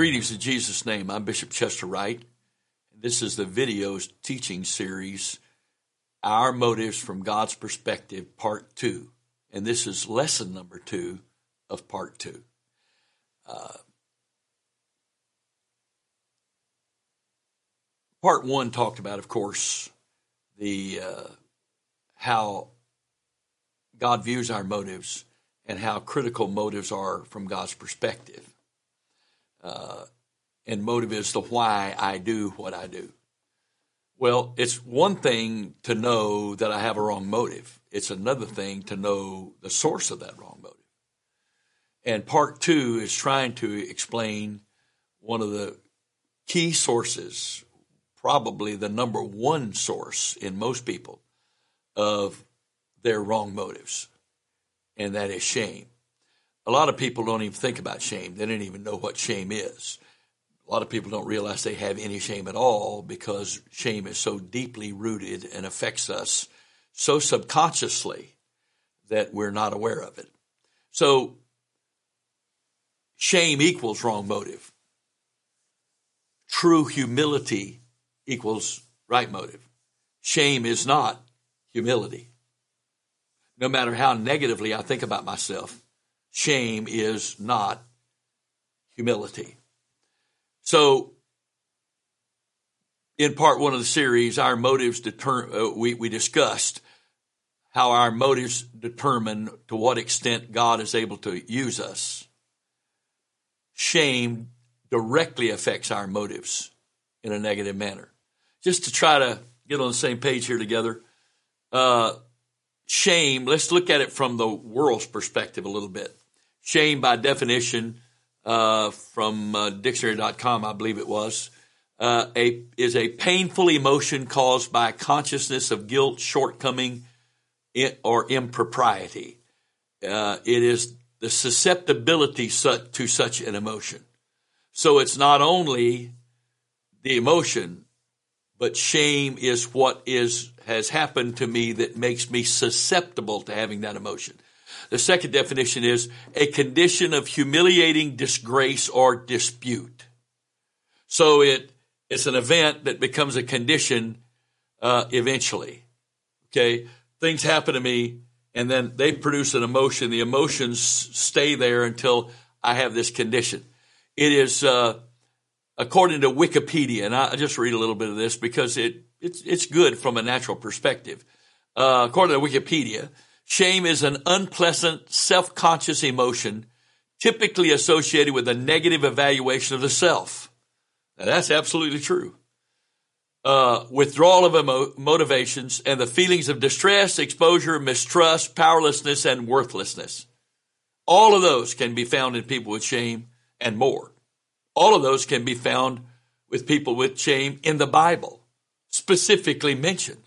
[0.00, 1.10] Greetings in Jesus' name.
[1.10, 2.22] I'm Bishop Chester Wright.
[2.98, 5.38] This is the videos teaching series,
[6.22, 9.10] Our Motives from God's Perspective, Part 2.
[9.52, 11.18] And this is lesson number two
[11.68, 12.42] of Part 2.
[13.46, 13.76] Uh,
[18.22, 19.90] part 1 talked about, of course,
[20.58, 21.28] the uh,
[22.14, 22.68] how
[23.98, 25.26] God views our motives
[25.66, 28.49] and how critical motives are from God's perspective.
[29.62, 30.04] Uh,
[30.66, 33.12] and motive is the why I do what I do.
[34.16, 37.80] Well, it's one thing to know that I have a wrong motive.
[37.90, 40.76] It's another thing to know the source of that wrong motive.
[42.04, 44.60] And part two is trying to explain
[45.20, 45.76] one of the
[46.46, 47.64] key sources,
[48.16, 51.20] probably the number one source in most people
[51.96, 52.44] of
[53.02, 54.08] their wrong motives,
[54.96, 55.86] and that is shame.
[56.66, 58.36] A lot of people don't even think about shame.
[58.36, 59.98] They don't even know what shame is.
[60.68, 64.18] A lot of people don't realize they have any shame at all because shame is
[64.18, 66.48] so deeply rooted and affects us
[66.92, 68.36] so subconsciously
[69.08, 70.28] that we're not aware of it.
[70.92, 71.38] So,
[73.16, 74.70] shame equals wrong motive.
[76.48, 77.80] True humility
[78.26, 79.66] equals right motive.
[80.20, 81.20] Shame is not
[81.72, 82.28] humility.
[83.58, 85.82] No matter how negatively I think about myself,
[86.30, 87.82] shame is not
[88.94, 89.56] humility.
[90.62, 91.12] So,
[93.18, 96.80] in part one of the series, our motives deter- uh, we, we discussed
[97.70, 102.26] how our motives determine to what extent God is able to use us.
[103.74, 104.48] Shame
[104.90, 106.70] directly affects our motives
[107.22, 108.12] in a negative manner.
[108.62, 111.00] Just to try to get on the same page here together,
[111.72, 112.14] uh,
[112.86, 116.19] shame, let's look at it from the world's perspective a little bit.
[116.62, 118.00] Shame, by definition,
[118.44, 121.50] uh, from uh, dictionary.com, I believe it was,
[121.98, 127.04] uh, a, is a painful emotion caused by consciousness of guilt, shortcoming,
[128.02, 129.38] or impropriety.
[130.06, 134.02] Uh, it is the susceptibility to such an emotion.
[134.72, 136.12] So it's not only
[137.02, 137.84] the emotion,
[138.58, 143.80] but shame is what is has happened to me that makes me susceptible to having
[143.80, 144.38] that emotion.
[144.90, 150.06] The second definition is a condition of humiliating disgrace or dispute.
[151.06, 151.72] So it
[152.08, 154.18] it's an event that becomes a condition
[154.82, 155.84] uh, eventually.
[156.48, 156.88] Okay,
[157.20, 158.22] things happen to me,
[158.54, 160.10] and then they produce an emotion.
[160.10, 162.30] The emotions stay there until
[162.62, 163.64] I have this condition.
[164.16, 164.98] It is uh,
[165.78, 169.42] according to Wikipedia, and I just read a little bit of this because it it's
[169.42, 171.24] it's good from a natural perspective.
[171.76, 173.08] Uh, according to Wikipedia,
[173.50, 176.66] shame is an unpleasant, self-conscious emotion
[177.20, 180.52] typically associated with a negative evaluation of the self.
[181.18, 182.36] Now, that's absolutely true.
[183.44, 190.26] Uh, withdrawal of emo- motivations and the feelings of distress, exposure, mistrust, powerlessness, and worthlessness.
[191.04, 193.30] All of those can be found in people with shame
[193.60, 194.12] and more.
[194.76, 196.02] All of those can be found
[196.48, 198.40] with people with shame in the Bible
[198.90, 200.22] specifically mentioned.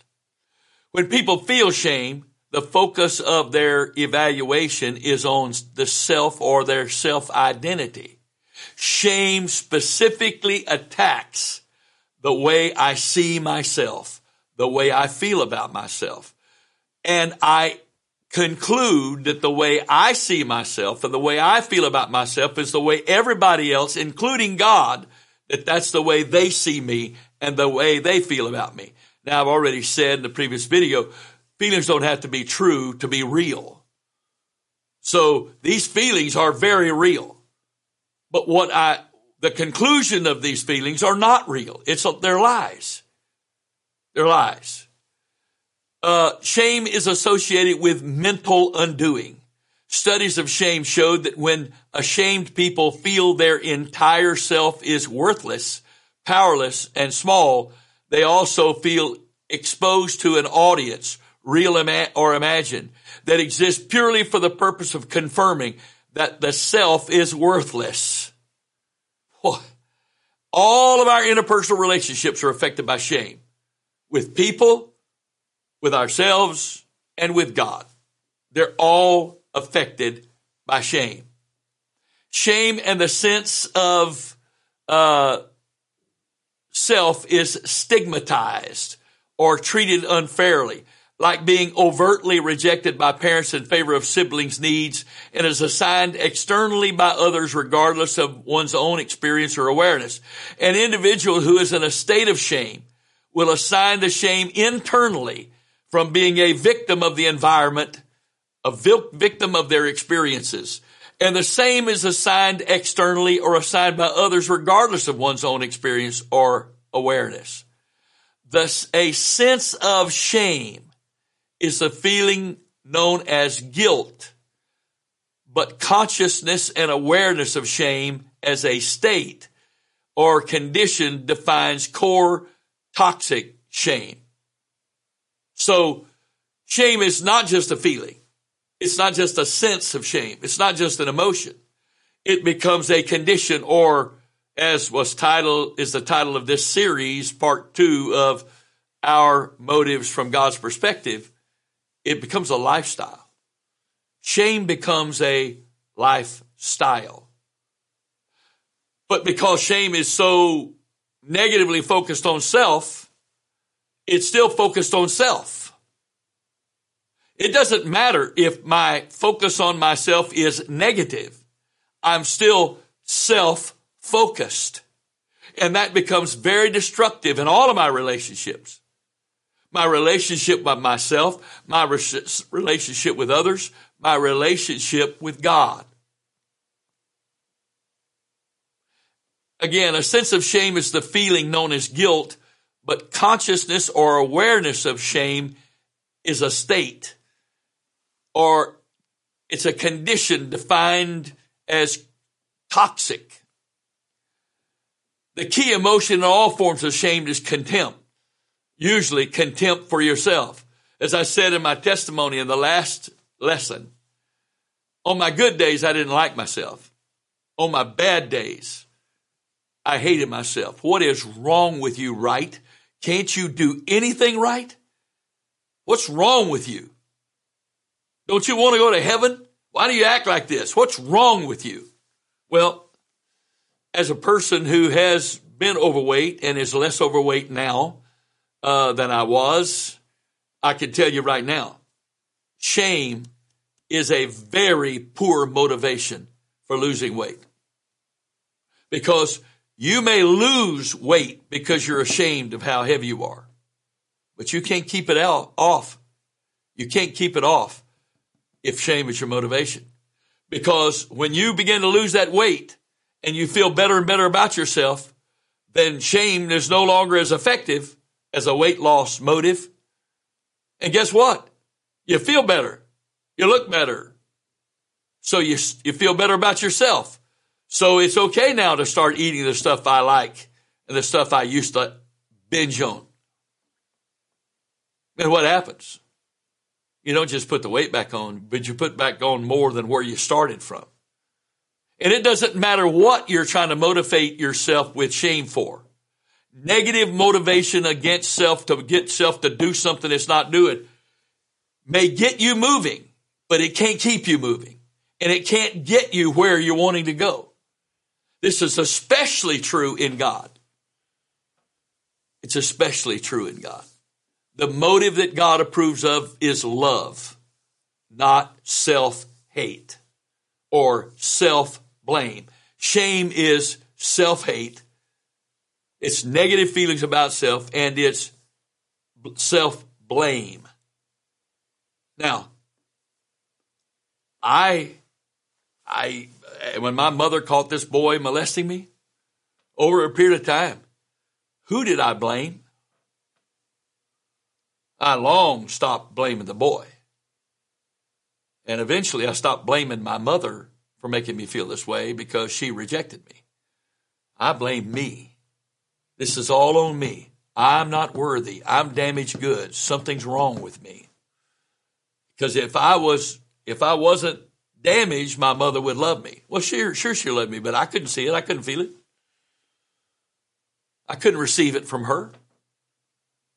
[0.92, 6.88] When people feel shame, the focus of their evaluation is on the self or their
[6.88, 8.20] self identity.
[8.76, 11.62] Shame specifically attacks
[12.22, 14.22] the way I see myself,
[14.56, 16.36] the way I feel about myself.
[17.04, 17.80] And I
[18.30, 22.72] conclude that the way I see myself and the way I feel about myself is
[22.72, 25.08] the way everybody else, including God,
[25.50, 28.94] that that's the way they see me and the way they feel about me.
[29.26, 31.10] Now, I've already said in the previous video,
[31.60, 33.84] feelings don't have to be true to be real.
[35.02, 37.38] So these feelings are very real.
[38.32, 39.00] But what I,
[39.42, 41.82] the conclusion of these feelings are not real.
[41.86, 43.04] It's, they're lies.
[44.16, 44.88] They're lies.
[46.02, 49.40] Uh, shame is associated with mental undoing.
[49.88, 55.82] Studies of shame showed that when ashamed people feel their entire self is worthless,
[56.26, 57.72] powerless, and small,
[58.10, 59.16] they also feel
[59.50, 61.78] exposed to an audience, real
[62.16, 62.90] or imagined,
[63.26, 65.76] that exists purely for the purpose of confirming
[66.14, 68.32] that the self is worthless.
[70.54, 73.40] All of our interpersonal relationships are affected by shame
[74.10, 74.94] with people,
[75.82, 76.86] with ourselves,
[77.18, 77.86] and with God.
[78.52, 80.28] They're all affected
[80.68, 81.24] by shame.
[82.30, 84.38] Shame and the sense of
[84.88, 85.40] uh,
[86.70, 88.98] self is stigmatized
[89.38, 90.86] or treated unfairly,
[91.24, 96.92] like being overtly rejected by parents in favor of siblings' needs and is assigned externally
[96.92, 100.20] by others regardless of one's own experience or awareness.
[100.60, 102.84] An individual who is in a state of shame
[103.34, 105.50] will assign the shame internally
[105.90, 108.02] from being a victim of the environment,
[108.66, 108.72] a
[109.14, 110.82] victim of their experiences.
[111.22, 116.22] And the same is assigned externally or assigned by others regardless of one's own experience
[116.34, 117.64] or awareness.
[118.50, 120.90] Thus, a sense of shame
[121.64, 124.34] is a feeling known as guilt,
[125.52, 129.48] but consciousness and awareness of shame as a state
[130.16, 132.48] or condition defines core
[132.96, 134.18] toxic shame.
[135.54, 136.06] So
[136.66, 138.18] shame is not just a feeling.
[138.82, 140.40] It's not just a sense of shame.
[140.42, 141.56] It's not just an emotion.
[142.26, 144.16] It becomes a condition or
[144.58, 148.44] as was title is the title of this series, part two of
[149.02, 151.32] our motives from God's perspective.
[152.04, 153.30] It becomes a lifestyle.
[154.22, 155.58] Shame becomes a
[155.96, 157.30] lifestyle.
[159.10, 160.74] But because shame is so
[161.22, 163.12] negatively focused on self,
[164.08, 165.74] it's still focused on self.
[167.36, 171.44] It doesn't matter if my focus on myself is negative.
[172.02, 174.82] I'm still self focused.
[175.58, 178.82] And that becomes very destructive in all of my relationships.
[179.74, 185.84] My relationship with myself, my relationship with others, my relationship with God.
[189.60, 192.38] Again, a sense of shame is the feeling known as guilt,
[192.86, 195.56] but consciousness or awareness of shame
[196.24, 197.16] is a state
[198.34, 198.76] or
[199.50, 201.34] it's a condition defined
[201.68, 202.04] as
[202.70, 203.44] toxic.
[205.36, 208.00] The key emotion in all forms of shame is contempt.
[208.84, 210.66] Usually contempt for yourself.
[211.00, 213.94] As I said in my testimony in the last lesson,
[215.06, 216.92] on my good days, I didn't like myself.
[217.58, 218.86] On my bad days,
[219.86, 220.84] I hated myself.
[220.84, 222.60] What is wrong with you, right?
[223.02, 224.76] Can't you do anything right?
[225.86, 226.90] What's wrong with you?
[228.28, 229.46] Don't you want to go to heaven?
[229.72, 230.76] Why do you act like this?
[230.76, 231.88] What's wrong with you?
[232.50, 232.90] Well,
[233.94, 238.03] as a person who has been overweight and is less overweight now
[238.64, 240.00] uh, than I was,
[240.64, 241.78] I can tell you right now,
[242.58, 243.24] shame
[243.90, 246.28] is a very poor motivation
[246.66, 247.40] for losing weight.
[248.90, 249.42] Because
[249.76, 253.48] you may lose weight because you're ashamed of how heavy you are,
[254.38, 256.00] but you can't keep it out off.
[256.76, 257.84] You can't keep it off
[258.64, 259.86] if shame is your motivation.
[260.50, 262.78] Because when you begin to lose that weight
[263.24, 265.14] and you feel better and better about yourself,
[265.74, 267.98] then shame is no longer as effective
[268.34, 269.70] as a weight loss motive.
[270.80, 271.48] And guess what?
[272.06, 272.84] You feel better.
[273.38, 274.16] You look better.
[275.22, 277.20] So you, you feel better about yourself.
[277.68, 280.50] So it's okay now to start eating the stuff I like
[280.88, 281.98] and the stuff I used to
[282.50, 283.06] binge on.
[285.18, 286.00] And what happens?
[287.04, 289.88] You don't just put the weight back on, but you put back on more than
[289.88, 290.86] where you started from.
[292.00, 295.83] And it doesn't matter what you're trying to motivate yourself with shame for.
[296.56, 300.86] Negative motivation against self to get self to do something it's not doing
[301.86, 303.04] may get you moving,
[303.50, 304.80] but it can't keep you moving
[305.20, 307.50] and it can't get you where you're wanting to go.
[308.42, 310.50] This is especially true in God.
[312.42, 313.84] It's especially true in God.
[314.56, 317.38] The motive that God approves of is love,
[318.12, 319.98] not self hate
[320.70, 322.48] or self blame.
[322.78, 324.82] Shame is self hate.
[326.04, 328.34] It's negative feelings about self and it's
[329.36, 330.68] self blame.
[332.18, 332.50] Now,
[334.42, 334.96] I,
[335.88, 336.28] I
[336.78, 338.90] when my mother caught this boy molesting me
[339.78, 340.82] over a period of time,
[341.68, 342.66] who did I blame?
[345.00, 346.86] I long stopped blaming the boy.
[348.66, 350.68] And eventually I stopped blaming my mother
[351.00, 353.44] for making me feel this way because she rejected me.
[354.38, 355.33] I blame me.
[356.24, 357.34] This is all on me.
[357.54, 358.64] I'm not worthy.
[358.66, 359.76] I'm damaged goods.
[359.76, 361.10] Something's wrong with me.
[362.38, 364.40] Because if I was, if I wasn't
[364.82, 366.44] damaged, my mother would love me.
[366.48, 368.34] Well, sure, sure she loved me, but I couldn't see it.
[368.34, 368.92] I couldn't feel it.
[371.10, 372.32] I couldn't receive it from her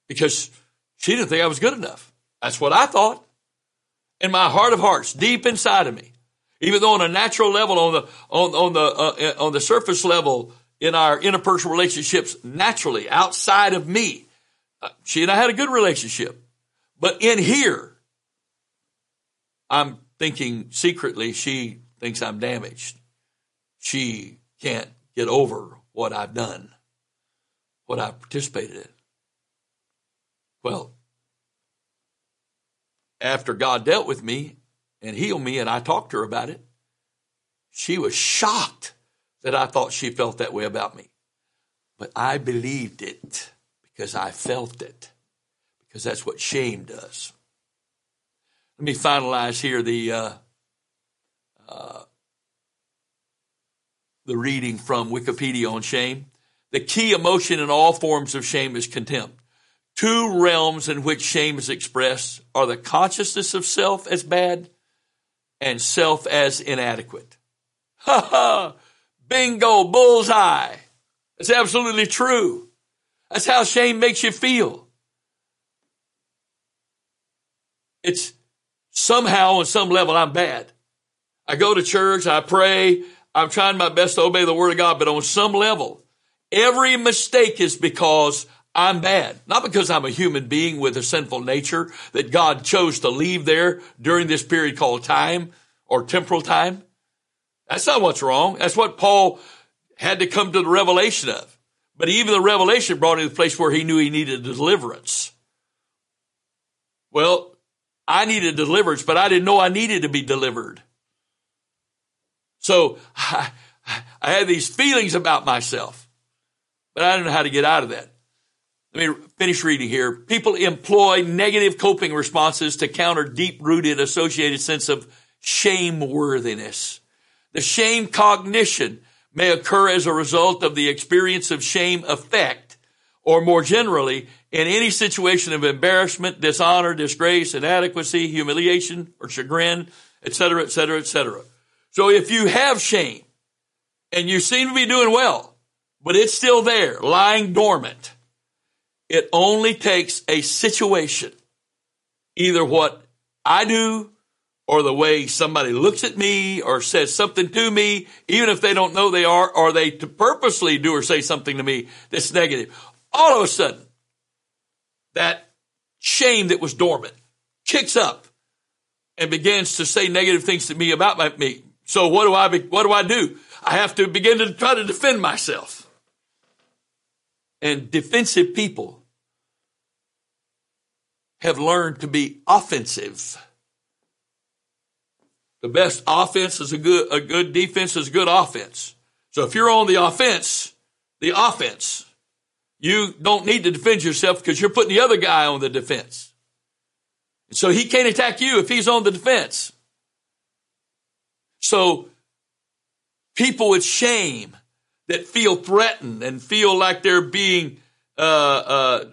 [0.08, 0.50] because
[0.96, 2.12] she didn't think I was good enough.
[2.42, 3.24] That's what I thought.
[4.20, 6.14] In my heart of hearts, deep inside of me,
[6.60, 10.04] even though on a natural level, on the on on the uh, on the surface
[10.04, 14.26] level in our interpersonal relationships, naturally outside of me,
[14.82, 16.42] uh, she and I had a good relationship.
[16.98, 17.96] But in here,
[19.68, 22.98] I'm thinking secretly she thinks I'm damaged.
[23.78, 26.70] She can't get over what I've done,
[27.86, 28.88] what I've participated in.
[30.62, 30.92] Well,
[33.20, 34.56] after God dealt with me
[35.00, 36.60] and healed me, and I talked to her about it,
[37.70, 38.94] she was shocked
[39.46, 41.08] that I thought she felt that way about me.
[42.00, 43.52] But I believed it
[43.84, 45.12] because I felt it,
[45.78, 47.32] because that's what shame does.
[48.76, 50.32] Let me finalize here the uh,
[51.68, 52.02] uh,
[54.24, 56.26] the reading from Wikipedia on shame.
[56.72, 59.38] The key emotion in all forms of shame is contempt.
[59.94, 64.70] Two realms in which shame is expressed are the consciousness of self as bad
[65.60, 67.36] and self as inadequate.
[67.98, 68.74] Ha ha!
[69.28, 70.76] Bingo, bullseye.
[71.38, 72.68] It's absolutely true.
[73.30, 74.86] That's how shame makes you feel.
[78.02, 78.32] It's
[78.90, 80.72] somehow on some level I'm bad.
[81.48, 83.02] I go to church, I pray,
[83.34, 86.02] I'm trying my best to obey the word of God, but on some level,
[86.50, 89.40] every mistake is because I'm bad.
[89.46, 93.44] Not because I'm a human being with a sinful nature that God chose to leave
[93.44, 95.52] there during this period called time
[95.86, 96.82] or temporal time.
[97.68, 98.56] That's not what's wrong.
[98.58, 99.40] That's what Paul
[99.96, 101.58] had to come to the revelation of.
[101.96, 105.32] But even the revelation brought him to the place where he knew he needed deliverance.
[107.10, 107.56] Well,
[108.06, 110.82] I needed deliverance, but I didn't know I needed to be delivered.
[112.58, 113.50] So I,
[114.20, 116.08] I had these feelings about myself,
[116.94, 118.12] but I didn't know how to get out of that.
[118.94, 120.12] Let me finish reading here.
[120.12, 125.06] People employ negative coping responses to counter deep rooted associated sense of
[125.40, 127.00] shame worthiness.
[127.52, 129.00] The shame cognition
[129.32, 132.78] may occur as a result of the experience of shame effect,
[133.22, 139.88] or more generally, in any situation of embarrassment, dishonor, disgrace, inadequacy, humiliation, or chagrin,
[140.24, 141.42] etc., etc., etc.
[141.90, 143.22] So if you have shame
[144.12, 145.56] and you seem to be doing well,
[146.02, 148.14] but it's still there, lying dormant,
[149.08, 151.32] it only takes a situation,
[152.36, 153.04] either what
[153.44, 154.12] I do
[154.66, 158.74] or the way somebody looks at me or says something to me, even if they
[158.74, 162.32] don't know they are, or they to purposely do or say something to me that's
[162.32, 162.76] negative.
[163.12, 163.86] All of a sudden,
[165.14, 165.52] that
[165.98, 167.14] shame that was dormant
[167.64, 168.26] kicks up
[169.18, 171.62] and begins to say negative things to me about my, me.
[171.84, 173.38] So what do I, be, what do I do?
[173.62, 175.88] I have to begin to try to defend myself.
[177.62, 179.02] And defensive people
[181.40, 183.38] have learned to be offensive
[185.66, 188.94] the best offense is a good, a good defense is good offense.
[189.32, 190.72] So if you're on the offense,
[191.20, 192.06] the offense,
[192.78, 196.32] you don't need to defend yourself because you're putting the other guy on the defense.
[197.50, 199.72] So he can't attack you if he's on the defense.
[201.58, 202.10] So
[203.34, 204.56] people with shame
[205.08, 207.78] that feel threatened and feel like they're being
[208.16, 209.04] uh, uh,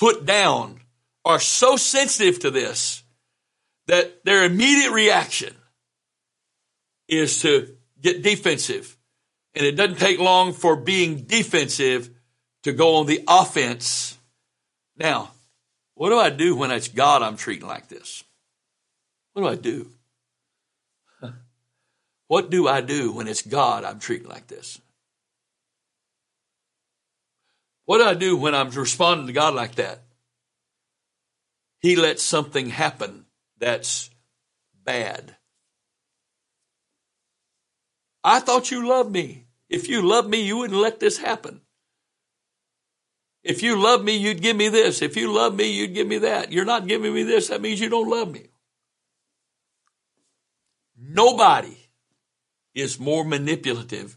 [0.00, 0.80] put down
[1.24, 3.04] are so sensitive to this
[3.86, 5.54] that their immediate reaction
[7.12, 8.96] is to get defensive.
[9.54, 12.10] And it doesn't take long for being defensive
[12.62, 14.16] to go on the offense.
[14.96, 15.30] Now,
[15.94, 18.24] what do I do when it's God I'm treating like this?
[19.32, 19.90] What do I do?
[22.28, 24.80] What do I do when it's God I'm treating like this?
[27.84, 30.00] What do I do when I'm responding to God like that?
[31.80, 33.26] He lets something happen
[33.58, 34.08] that's
[34.82, 35.36] bad.
[38.24, 39.46] I thought you loved me.
[39.68, 41.60] If you loved me, you wouldn't let this happen.
[43.42, 45.02] If you love me, you'd give me this.
[45.02, 46.52] If you love me, you'd give me that.
[46.52, 47.48] You're not giving me this.
[47.48, 48.48] That means you don't love me.
[50.96, 51.76] Nobody
[52.74, 54.16] is more manipulative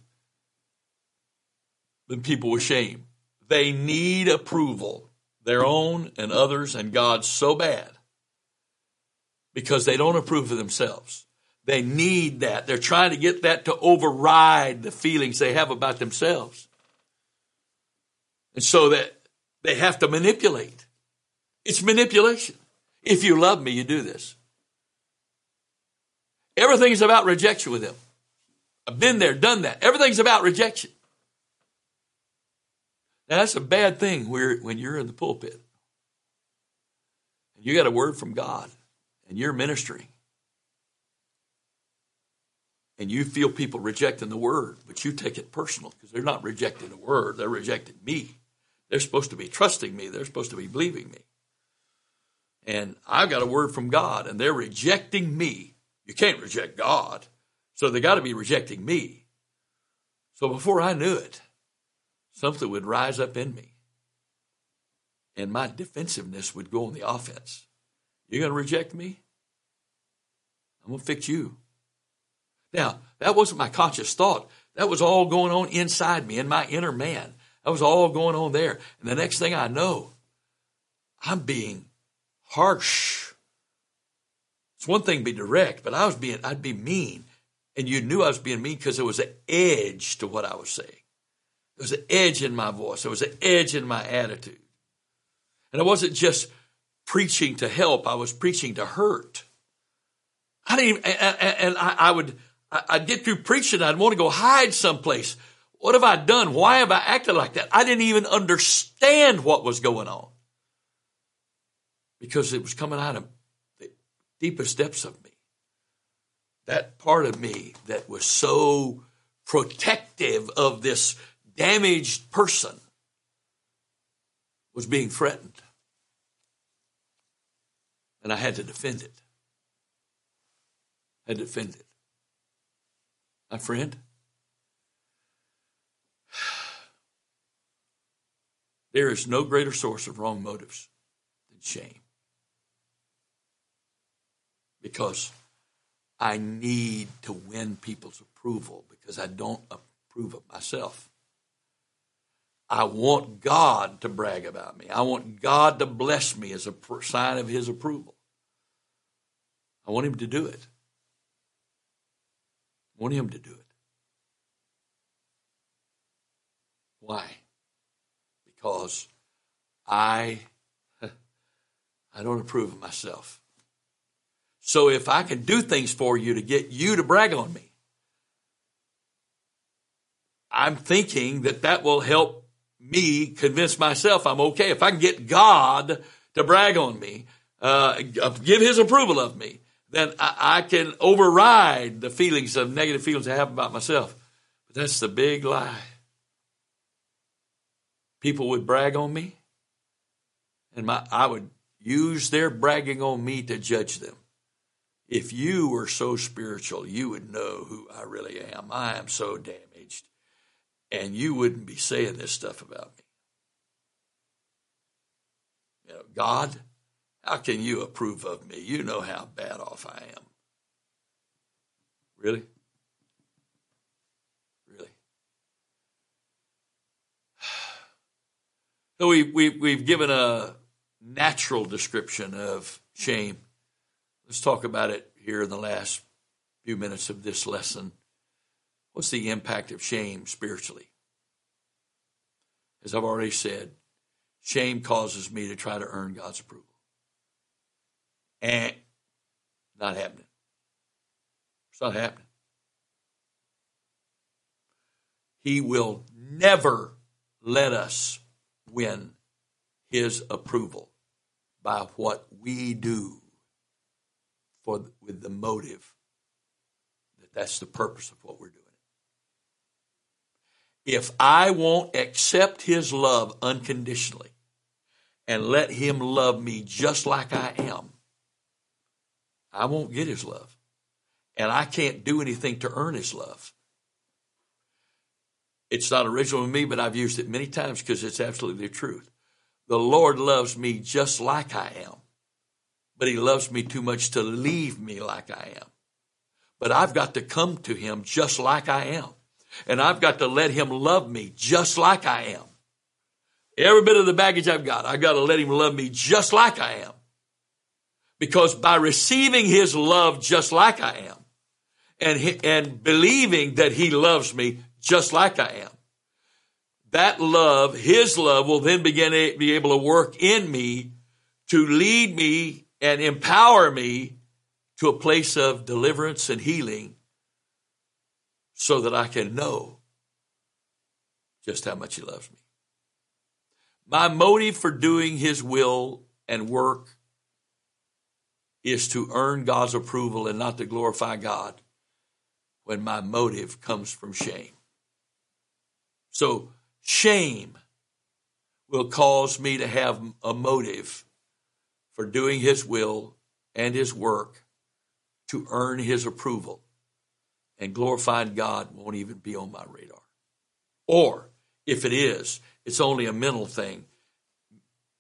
[2.08, 3.06] than people with shame.
[3.48, 5.10] They need approval,
[5.44, 7.90] their own and others and God's so bad
[9.54, 11.25] because they don't approve of themselves.
[11.66, 12.68] They need that.
[12.68, 16.68] They're trying to get that to override the feelings they have about themselves.
[18.54, 19.14] And so that
[19.64, 20.86] they have to manipulate.
[21.66, 22.56] It's manipulation.
[23.02, 24.36] If you love me, you do this.
[26.56, 27.96] Everything's about rejection with them.
[28.88, 29.84] I've been there, done that.
[29.84, 30.92] Everything's about rejection.
[33.28, 35.60] Now that's a bad thing when you're in the pulpit.
[37.58, 38.70] And you got a word from God
[39.28, 40.08] and you're ministering
[42.98, 46.44] and you feel people rejecting the word, but you take it personal because they're not
[46.44, 48.38] rejecting the word, they're rejecting me.
[48.90, 51.20] They're supposed to be trusting me, they're supposed to be believing me.
[52.66, 55.76] and I've got a word from God and they're rejecting me.
[56.06, 57.28] You can't reject God.
[57.76, 59.26] So they got to be rejecting me.
[60.36, 61.42] So before I knew it,
[62.34, 63.74] something would rise up in me
[65.36, 67.68] and my defensiveness would go on the offense.
[68.30, 69.20] You're going to reject me?
[70.84, 71.58] I'm going to fix you.
[72.76, 74.50] Now, that wasn't my conscious thought.
[74.76, 77.34] That was all going on inside me, in my inner man.
[77.64, 78.80] That was all going on there.
[79.00, 80.12] And the next thing I know,
[81.24, 81.86] I'm being
[82.44, 83.34] harsh.
[84.78, 87.24] It's one thing to be direct, but I was being, I'd be mean.
[87.78, 90.56] And you knew I was being mean because there was an edge to what I
[90.56, 90.90] was saying.
[91.78, 93.04] There was an edge in my voice.
[93.04, 94.60] There was an edge in my attitude.
[95.74, 96.50] And I wasn't just
[97.06, 98.08] preaching to help.
[98.08, 99.44] I was preaching to hurt.
[100.68, 102.38] I didn't, even, and I would,
[102.90, 103.82] I'd get through preaching.
[103.82, 105.38] I'd want to go hide someplace.
[105.80, 106.54] What have I done?
[106.54, 107.70] Why have I acted like that?
[107.72, 110.30] I didn't even understand what was going on
[112.20, 113.28] because it was coming out of
[113.80, 113.92] the
[114.40, 115.32] deepest depths of me.
[116.68, 119.04] That part of me that was so
[119.46, 121.16] protective of this
[121.56, 122.80] damaged person
[124.74, 125.54] was being threatened.
[128.24, 129.14] And I had to defend it.
[131.28, 131.86] I had to defend it.
[133.52, 133.96] My friend,
[138.94, 140.90] there is no greater source of wrong motives
[141.50, 142.02] than shame
[144.82, 145.32] because
[146.20, 151.10] I need to win people's approval because I don't approve of myself.
[152.70, 154.90] I want God to brag about me.
[154.90, 158.16] I want God to bless me as a sign of His approval.
[159.88, 160.68] I want Him to do it.
[162.98, 163.66] Want Him to do it.
[167.00, 167.26] Why?
[168.46, 169.08] Because
[169.88, 170.40] I
[171.02, 173.40] I don't approve of myself.
[174.62, 177.72] So if I can do things for you to get you to brag on me,
[180.50, 182.48] I'm thinking that that will help
[182.80, 184.72] me convince myself I'm okay.
[184.72, 187.26] If I can get God to brag on me,
[187.62, 189.60] uh, give his approval of me,
[189.96, 194.14] then I, I can override the feelings of negative feelings I have about myself.
[194.68, 195.80] But that's the big lie.
[198.20, 199.36] People would brag on me,
[200.76, 204.16] and my, I would use their bragging on me to judge them.
[205.08, 208.70] If you were so spiritual, you would know who I really am.
[208.72, 210.08] I am so damaged.
[210.92, 213.04] And you wouldn't be saying this stuff about me.
[215.88, 216.56] You know, God,
[217.26, 218.60] how can you approve of me?
[218.60, 220.24] You know how bad off I am.
[222.20, 222.44] Really?
[224.72, 224.90] Really?
[229.00, 230.56] So we, we, we've given a
[231.02, 233.40] natural description of shame.
[234.26, 236.02] Let's talk about it here in the last
[236.64, 237.92] few minutes of this lesson.
[238.94, 240.90] What's the impact of shame spiritually?
[242.86, 243.72] As I've already said,
[244.42, 246.75] shame causes me to try to earn God's approval.
[248.46, 248.76] And
[249.80, 250.28] not happening.
[251.72, 252.28] It's not happening.
[255.44, 256.94] He will never
[257.42, 258.20] let us
[258.70, 259.14] win
[259.90, 260.92] his approval
[261.64, 263.20] by what we do
[264.64, 265.96] for with the motive
[267.20, 268.62] that that's the purpose of what we're doing.
[270.86, 274.30] If I won't accept his love unconditionally
[275.28, 277.90] and let him love me just like I am,
[279.56, 280.56] I won't get his love.
[281.38, 283.54] And I can't do anything to earn his love.
[285.70, 288.74] It's not original to me, but I've used it many times because it's absolutely the
[288.74, 289.10] truth.
[289.68, 291.96] The Lord loves me just like I am
[292.98, 295.68] but he loves me too much to leave me like I am.
[296.60, 299.10] But I've got to come to him just like I am.
[299.68, 302.44] And I've got to let him love me just like I am.
[303.58, 306.34] Every bit of the baggage I've got, I've got to let him love me just
[306.34, 306.92] like I am.
[308.20, 311.18] Because by receiving his love just like I am,
[312.00, 315.72] and, and believing that he loves me just like I am,
[316.92, 320.92] that love, his love, will then begin to be able to work in me
[321.50, 324.18] to lead me and empower me
[324.78, 326.96] to a place of deliverance and healing
[328.54, 329.80] so that I can know
[331.46, 332.40] just how much He loves me.
[333.88, 336.95] My motive for doing His will and work
[338.66, 341.62] is to earn God's approval and not to glorify God
[342.64, 344.54] when my motive comes from shame.
[346.10, 346.50] So,
[346.82, 347.60] shame
[348.68, 351.06] will cause me to have a motive
[351.94, 353.16] for doing his will
[353.54, 354.44] and his work
[355.28, 356.62] to earn his approval.
[357.60, 360.02] And glorifying God won't even be on my radar.
[360.88, 361.30] Or
[361.68, 363.86] if it is, it's only a mental thing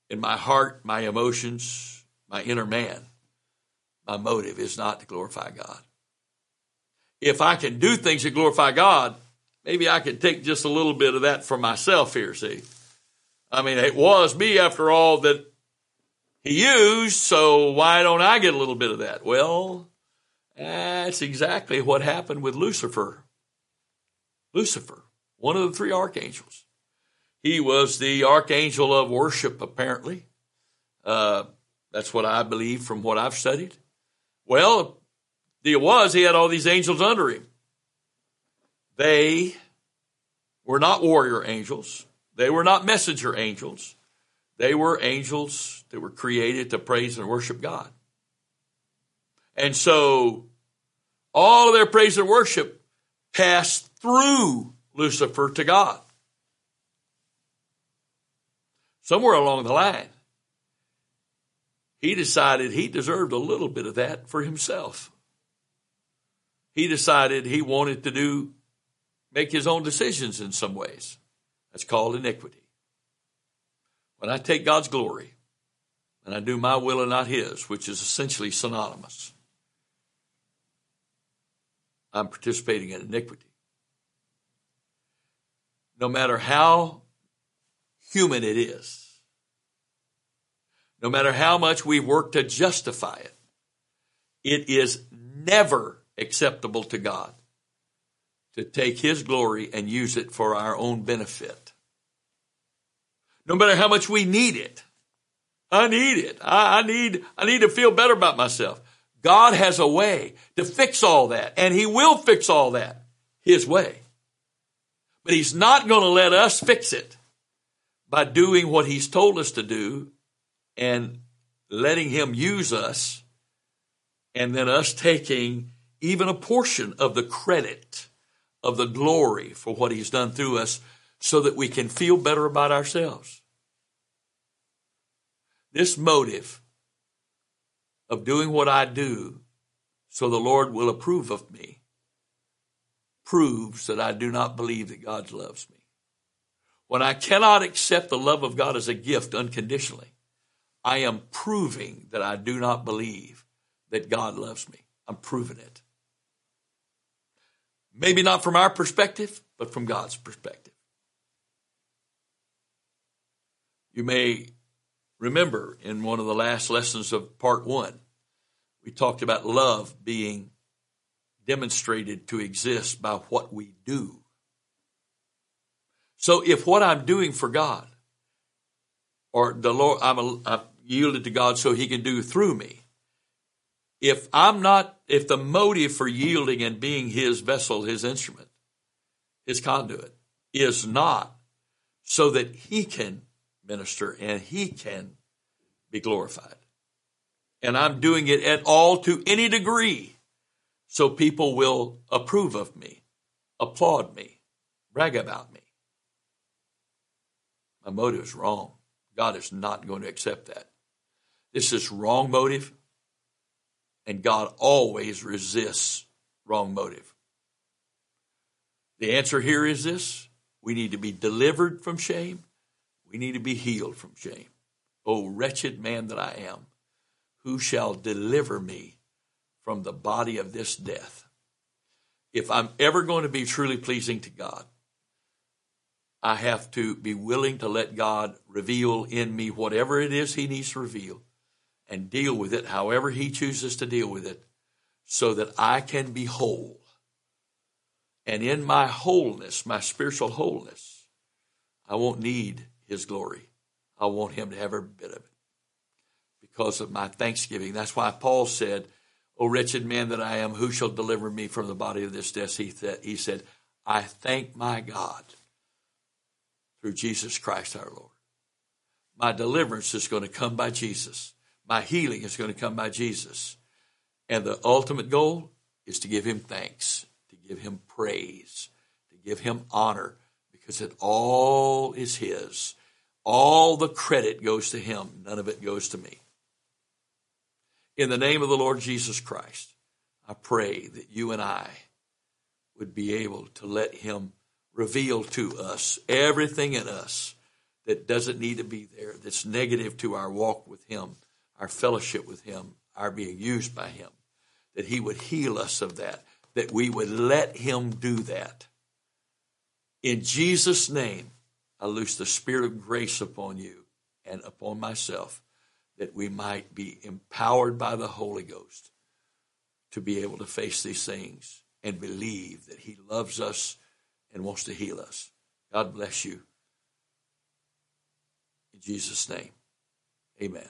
[0.10, 3.08] in my heart, my emotions, my inner man.
[4.08, 5.80] My motive is not to glorify God.
[7.22, 9.15] If I can do things that glorify God,
[9.63, 12.62] maybe I could take just a little bit of that for myself here, see.
[13.52, 15.46] I mean, it was me, after all, that
[16.44, 19.26] he used, so why don't I get a little bit of that?
[19.26, 19.89] Well,
[20.56, 23.24] that's exactly what happened with Lucifer.
[24.54, 25.04] Lucifer,
[25.38, 26.65] one of the three archangels.
[27.44, 30.26] He was the archangel of worship, apparently.
[31.04, 31.46] Uh,
[31.91, 33.76] that's what I believe from what I've studied.
[34.46, 35.00] Well,
[35.64, 37.48] the was he had all these angels under him.
[38.98, 39.56] They
[40.64, 42.06] were not warrior angels.
[42.36, 43.96] They were not messenger angels.
[44.58, 47.90] They were angels that were created to praise and worship God.
[49.56, 50.46] And so
[51.34, 52.82] all of their praise and worship
[53.34, 56.00] passed through Lucifer to God.
[59.02, 60.08] Somewhere along the line,
[62.02, 65.12] he decided he deserved a little bit of that for himself.
[66.74, 68.54] He decided he wanted to do,
[69.32, 71.18] make his own decisions in some ways.
[71.72, 72.64] That's called iniquity.
[74.20, 75.34] When I take God's glory
[76.26, 79.34] and I do my will and not his, which is essentially synonymous,
[82.14, 83.46] I'm participating in iniquity.
[86.00, 87.02] No matter how
[88.12, 89.05] human it is,
[91.06, 93.38] no matter how much we work to justify it,
[94.44, 97.32] it is never acceptable to God
[98.56, 101.74] to take His glory and use it for our own benefit.
[103.46, 104.84] No matter how much we need it.
[105.72, 106.39] I need it.
[106.41, 108.82] I, I, need, I need to feel better about myself.
[109.22, 113.04] God has a way to fix all that, and He will fix all that
[113.44, 114.00] His way.
[115.24, 117.15] But He's not going to let us fix it
[118.10, 120.12] by doing what He's told us to do
[120.78, 121.20] and
[121.70, 123.24] letting Him use us,
[124.34, 128.08] and then us taking even a portion of the credit
[128.62, 130.82] of the glory for what He's done through us
[131.20, 133.42] so that we can feel better about ourselves.
[135.72, 136.62] This motive
[138.10, 139.42] of doing what I do
[140.16, 141.82] so the Lord will approve of me
[143.26, 145.76] proves that I do not believe that God loves me.
[146.88, 150.14] When I cannot accept the love of God as a gift unconditionally,
[150.86, 153.43] I am proving that I do not believe
[153.89, 154.86] that God loves me.
[155.08, 155.82] I'm proving it.
[157.93, 160.74] Maybe not from our perspective, but from God's perspective.
[163.93, 164.50] You may
[165.17, 168.00] remember in one of the last lessons of part one,
[168.84, 170.52] we talked about love being
[171.48, 174.19] demonstrated to exist by what we do.
[176.17, 177.88] So if what I'm doing for God,
[179.34, 182.82] or the Lord, I'm a, I've yielded to God so He can do through me.
[184.02, 188.50] If I'm not, if the motive for yielding and being His vessel, His instrument,
[189.45, 190.15] His conduit,
[190.54, 191.36] is not
[192.04, 193.24] so that He can
[193.65, 195.17] minister and He can
[195.91, 196.56] be glorified,
[197.62, 200.15] and I'm doing it at all to any degree
[200.88, 203.04] so people will approve of me,
[203.60, 204.39] applaud me,
[204.93, 205.62] brag about me.
[207.86, 208.74] My motive is wrong.
[209.15, 210.69] God is not going to accept that.
[211.56, 212.74] This is wrong motive,
[214.06, 216.06] and God always resists
[216.46, 217.15] wrong motive.
[219.00, 220.28] The answer here is this
[220.62, 222.44] we need to be delivered from shame,
[223.10, 224.50] we need to be healed from shame.
[225.06, 226.65] O wretched man that I am,
[227.46, 228.98] who shall deliver me
[229.63, 231.24] from the body of this death?
[232.34, 234.65] If I'm ever going to be truly pleasing to God,
[236.22, 240.48] I have to be willing to let God reveal in me whatever it is He
[240.48, 241.22] needs to reveal
[241.88, 244.43] and deal with it however He chooses to deal with it
[245.06, 246.80] so that I can be whole.
[248.26, 251.06] And in my wholeness, my spiritual wholeness,
[251.88, 253.50] I won't need His glory.
[254.00, 255.26] I want Him to have every bit of it
[256.41, 257.74] because of my thanksgiving.
[257.74, 258.88] That's why Paul said,
[259.38, 262.32] O wretched man that I am, who shall deliver me from the body of this
[262.32, 262.56] death?
[262.58, 263.43] He, th- he said,
[263.86, 265.24] I thank my God
[266.82, 268.12] through Jesus Christ our Lord.
[269.17, 271.35] My deliverance is going to come by Jesus.
[271.67, 273.58] My healing is going to come by Jesus.
[274.30, 275.51] And the ultimate goal
[275.86, 278.69] is to give him thanks, to give him praise,
[279.12, 280.17] to give him honor,
[280.51, 282.75] because it all is his.
[283.23, 286.21] All the credit goes to him, none of it goes to me.
[287.97, 289.73] In the name of the Lord Jesus Christ,
[290.28, 291.69] I pray that you and I
[292.78, 294.34] would be able to let Him
[294.73, 297.36] reveal to us everything in us
[297.86, 301.15] that doesn't need to be there, that's negative to our walk with Him,
[301.60, 304.10] our fellowship with Him, our being used by Him,
[304.76, 308.68] that He would heal us of that, that we would let Him do that.
[310.04, 311.32] In Jesus' name,
[311.80, 313.86] I loose the Spirit of grace upon you
[314.26, 315.41] and upon myself
[315.98, 318.91] that we might be empowered by the Holy Ghost
[319.91, 323.78] to be able to face these things and believe that He loves us
[324.34, 325.32] and wants to heal us.
[325.72, 326.41] God bless you.
[328.74, 329.52] In Jesus' name,
[330.41, 330.70] amen.